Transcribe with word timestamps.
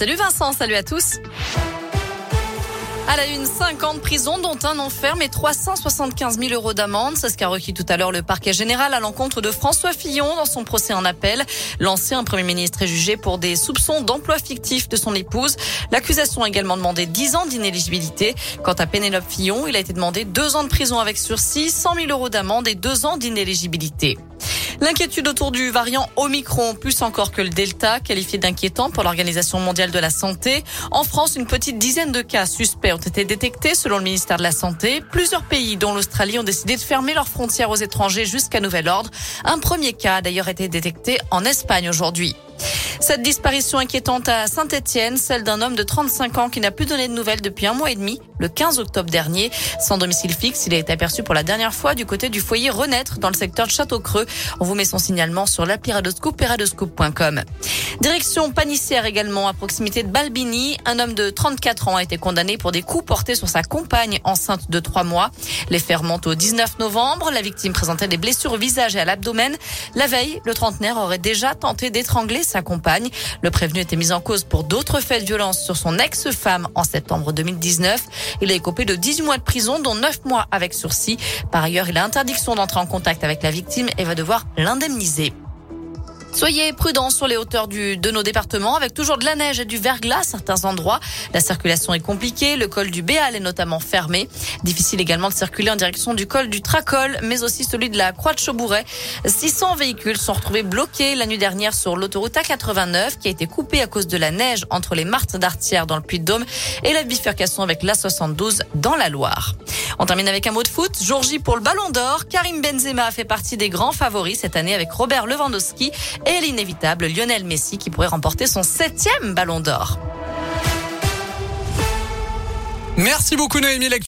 Salut 0.00 0.16
Vincent, 0.16 0.52
salut 0.54 0.76
à 0.76 0.82
tous. 0.82 1.18
À 3.06 3.18
la 3.18 3.26
une, 3.26 3.44
5 3.44 3.84
ans 3.84 3.92
de 3.92 3.98
prison, 3.98 4.38
dont 4.38 4.56
un 4.62 4.78
an 4.78 4.88
ferme 4.88 5.20
et 5.20 5.28
375 5.28 6.38
000 6.38 6.54
euros 6.54 6.72
d'amende. 6.72 7.18
C'est 7.18 7.28
ce 7.28 7.36
qu'a 7.36 7.48
requis 7.48 7.74
tout 7.74 7.84
à 7.86 7.98
l'heure 7.98 8.10
le 8.10 8.22
parquet 8.22 8.54
général 8.54 8.94
à 8.94 9.00
l'encontre 9.00 9.42
de 9.42 9.50
François 9.50 9.92
Fillon 9.92 10.36
dans 10.36 10.46
son 10.46 10.64
procès 10.64 10.94
en 10.94 11.04
appel. 11.04 11.44
L'ancien 11.80 12.24
premier 12.24 12.44
ministre 12.44 12.80
est 12.80 12.86
jugé 12.86 13.18
pour 13.18 13.36
des 13.36 13.56
soupçons 13.56 14.00
d'emploi 14.00 14.38
fictif 14.38 14.88
de 14.88 14.96
son 14.96 15.14
épouse. 15.14 15.56
L'accusation 15.92 16.44
a 16.44 16.48
également 16.48 16.78
demandé 16.78 17.04
10 17.04 17.36
ans 17.36 17.44
d'inéligibilité. 17.44 18.34
Quant 18.64 18.72
à 18.72 18.86
Pénélope 18.86 19.28
Fillon, 19.28 19.66
il 19.66 19.76
a 19.76 19.80
été 19.80 19.92
demandé 19.92 20.24
2 20.24 20.56
ans 20.56 20.64
de 20.64 20.70
prison 20.70 20.98
avec 20.98 21.18
sursis, 21.18 21.68
100 21.68 21.96
000 21.96 22.06
euros 22.08 22.30
d'amende 22.30 22.66
et 22.68 22.74
2 22.74 23.04
ans 23.04 23.18
d'inéligibilité. 23.18 24.16
L'inquiétude 24.80 25.28
autour 25.28 25.52
du 25.52 25.70
variant 25.70 26.08
Omicron, 26.16 26.74
plus 26.74 27.02
encore 27.02 27.32
que 27.32 27.42
le 27.42 27.50
Delta, 27.50 28.00
qualifié 28.00 28.38
d'inquiétant 28.38 28.90
pour 28.90 29.02
l'Organisation 29.02 29.60
mondiale 29.60 29.90
de 29.90 29.98
la 29.98 30.08
santé. 30.08 30.64
En 30.90 31.04
France, 31.04 31.36
une 31.36 31.46
petite 31.46 31.78
dizaine 31.78 32.12
de 32.12 32.22
cas 32.22 32.46
suspects 32.46 32.94
ont 32.94 32.96
été 32.96 33.26
détectés 33.26 33.74
selon 33.74 33.98
le 33.98 34.04
ministère 34.04 34.38
de 34.38 34.42
la 34.42 34.52
Santé. 34.52 35.02
Plusieurs 35.12 35.42
pays, 35.42 35.76
dont 35.76 35.94
l'Australie, 35.94 36.38
ont 36.38 36.44
décidé 36.44 36.76
de 36.76 36.80
fermer 36.80 37.12
leurs 37.12 37.28
frontières 37.28 37.68
aux 37.68 37.76
étrangers 37.76 38.24
jusqu'à 38.24 38.60
nouvel 38.60 38.88
ordre. 38.88 39.10
Un 39.44 39.58
premier 39.58 39.92
cas 39.92 40.16
a 40.16 40.22
d'ailleurs 40.22 40.48
été 40.48 40.68
détecté 40.68 41.18
en 41.30 41.44
Espagne 41.44 41.90
aujourd'hui. 41.90 42.34
Cette 43.00 43.22
disparition 43.22 43.78
inquiétante 43.78 44.28
à 44.28 44.46
Saint-Etienne, 44.46 45.16
celle 45.16 45.42
d'un 45.42 45.60
homme 45.60 45.74
de 45.74 45.82
35 45.82 46.38
ans 46.38 46.48
qui 46.48 46.60
n'a 46.60 46.70
plus 46.70 46.86
donné 46.86 47.08
de 47.08 47.12
nouvelles 47.12 47.40
depuis 47.40 47.66
un 47.66 47.74
mois 47.74 47.90
et 47.90 47.96
demi, 47.96 48.20
le 48.40 48.48
15 48.48 48.80
octobre 48.80 49.10
dernier. 49.10 49.52
Sans 49.78 49.98
domicile 49.98 50.34
fixe, 50.34 50.66
il 50.66 50.74
a 50.74 50.78
été 50.78 50.92
aperçu 50.92 51.22
pour 51.22 51.34
la 51.34 51.44
dernière 51.44 51.74
fois 51.74 51.94
du 51.94 52.06
côté 52.06 52.28
du 52.28 52.40
foyer 52.40 52.70
Renaître 52.70 53.18
dans 53.18 53.28
le 53.28 53.36
secteur 53.36 53.66
de 53.66 53.70
Château-Creux. 53.70 54.26
On 54.58 54.64
vous 54.64 54.74
met 54.74 54.84
son 54.84 54.98
signalement 54.98 55.46
sur 55.46 55.66
l'appli 55.66 55.92
Radoscope 55.92 56.40
Direction 58.00 58.50
Panissière 58.52 59.04
également, 59.04 59.46
à 59.46 59.52
proximité 59.52 60.02
de 60.02 60.08
Balbini. 60.08 60.78
Un 60.86 60.98
homme 60.98 61.14
de 61.14 61.28
34 61.30 61.88
ans 61.88 61.96
a 61.96 62.02
été 62.02 62.16
condamné 62.16 62.56
pour 62.56 62.72
des 62.72 62.82
coups 62.82 63.04
portés 63.04 63.34
sur 63.34 63.48
sa 63.48 63.62
compagne 63.62 64.20
enceinte 64.24 64.70
de 64.70 64.80
3 64.80 65.04
mois. 65.04 65.30
Les 65.68 65.78
faits 65.78 65.98
remontent 65.98 66.30
au 66.30 66.34
19 66.34 66.78
novembre. 66.78 67.30
La 67.30 67.42
victime 67.42 67.72
présentait 67.72 68.08
des 68.08 68.16
blessures 68.16 68.52
au 68.52 68.56
visage 68.56 68.96
et 68.96 69.00
à 69.00 69.04
l'abdomen. 69.04 69.54
La 69.94 70.06
veille, 70.06 70.40
le 70.44 70.54
trentenaire 70.54 70.96
aurait 70.96 71.18
déjà 71.18 71.54
tenté 71.54 71.90
d'étrangler 71.90 72.42
sa 72.42 72.62
compagne. 72.62 73.10
Le 73.42 73.50
prévenu 73.50 73.80
était 73.80 73.96
mis 73.96 74.12
en 74.12 74.20
cause 74.20 74.44
pour 74.44 74.64
d'autres 74.64 75.00
faits 75.00 75.22
de 75.22 75.26
violence 75.26 75.62
sur 75.62 75.76
son 75.76 75.98
ex-femme 75.98 76.68
en 76.74 76.84
septembre 76.84 77.32
2019. 77.32 78.00
Il 78.40 78.50
est 78.50 78.56
écopé 78.56 78.84
de 78.84 78.94
18 78.94 79.22
mois 79.22 79.38
de 79.38 79.42
prison, 79.42 79.78
dont 79.78 79.94
9 79.94 80.24
mois 80.24 80.46
avec 80.50 80.74
sursis. 80.74 81.16
Par 81.50 81.64
ailleurs, 81.64 81.88
il 81.88 81.98
a 81.98 82.04
interdiction 82.04 82.54
d'entrer 82.54 82.80
en 82.80 82.86
contact 82.86 83.24
avec 83.24 83.42
la 83.42 83.50
victime 83.50 83.88
et 83.98 84.04
va 84.04 84.14
devoir 84.14 84.46
l'indemniser. 84.56 85.32
Soyez 86.32 86.72
prudents 86.72 87.10
sur 87.10 87.26
les 87.26 87.36
hauteurs 87.36 87.68
du, 87.68 87.96
de 87.96 88.10
nos 88.10 88.22
départements 88.22 88.76
avec 88.76 88.94
toujours 88.94 89.18
de 89.18 89.24
la 89.24 89.34
neige 89.34 89.60
et 89.60 89.64
du 89.64 89.78
verglas 89.78 90.20
à 90.20 90.22
certains 90.22 90.64
endroits. 90.64 91.00
La 91.34 91.40
circulation 91.40 91.92
est 91.92 92.00
compliquée. 92.00 92.56
Le 92.56 92.68
col 92.68 92.90
du 92.90 93.02
Béal 93.02 93.34
est 93.34 93.40
notamment 93.40 93.80
fermé. 93.80 94.28
Difficile 94.62 95.00
également 95.00 95.28
de 95.28 95.34
circuler 95.34 95.70
en 95.70 95.76
direction 95.76 96.14
du 96.14 96.26
col 96.26 96.48
du 96.48 96.62
Tracol, 96.62 97.18
mais 97.22 97.42
aussi 97.42 97.64
celui 97.64 97.90
de 97.90 97.98
la 97.98 98.12
Croix 98.12 98.32
de 98.32 98.38
Chaubouret. 98.38 98.84
600 99.26 99.74
véhicules 99.76 100.16
sont 100.16 100.32
retrouvés 100.32 100.62
bloqués 100.62 101.14
la 101.14 101.26
nuit 101.26 101.38
dernière 101.38 101.74
sur 101.74 101.96
l'autoroute 101.96 102.34
A89 102.34 103.18
qui 103.18 103.28
a 103.28 103.30
été 103.30 103.46
coupée 103.46 103.82
à 103.82 103.86
cause 103.86 104.06
de 104.06 104.16
la 104.16 104.30
neige 104.30 104.66
entre 104.70 104.94
les 104.94 105.04
Martes 105.04 105.36
d'Artière 105.36 105.86
dans 105.86 105.96
le 105.96 106.02
Puy-de-Dôme 106.02 106.44
et 106.84 106.92
la 106.92 107.02
bifurcation 107.02 107.62
avec 107.62 107.82
l'A72 107.82 108.60
dans 108.76 108.94
la 108.94 109.08
Loire. 109.08 109.54
On 110.02 110.06
termine 110.06 110.28
avec 110.28 110.46
un 110.46 110.52
mot 110.52 110.62
de 110.62 110.68
foot. 110.68 110.92
Jour 111.02 111.22
J 111.22 111.40
pour 111.40 111.56
le 111.56 111.62
Ballon 111.62 111.90
d'Or. 111.90 112.26
Karim 112.26 112.62
Benzema 112.62 113.10
fait 113.10 113.26
partie 113.26 113.58
des 113.58 113.68
grands 113.68 113.92
favoris 113.92 114.38
cette 114.38 114.56
année 114.56 114.74
avec 114.74 114.90
Robert 114.90 115.26
Lewandowski 115.26 115.92
et 116.24 116.40
l'inévitable 116.40 117.06
Lionel 117.06 117.44
Messi 117.44 117.76
qui 117.76 117.90
pourrait 117.90 118.06
remporter 118.06 118.46
son 118.46 118.62
septième 118.62 119.34
Ballon 119.34 119.60
d'Or. 119.60 119.98
Merci 122.96 123.36
beaucoup 123.36 123.60
Noémie. 123.60 123.90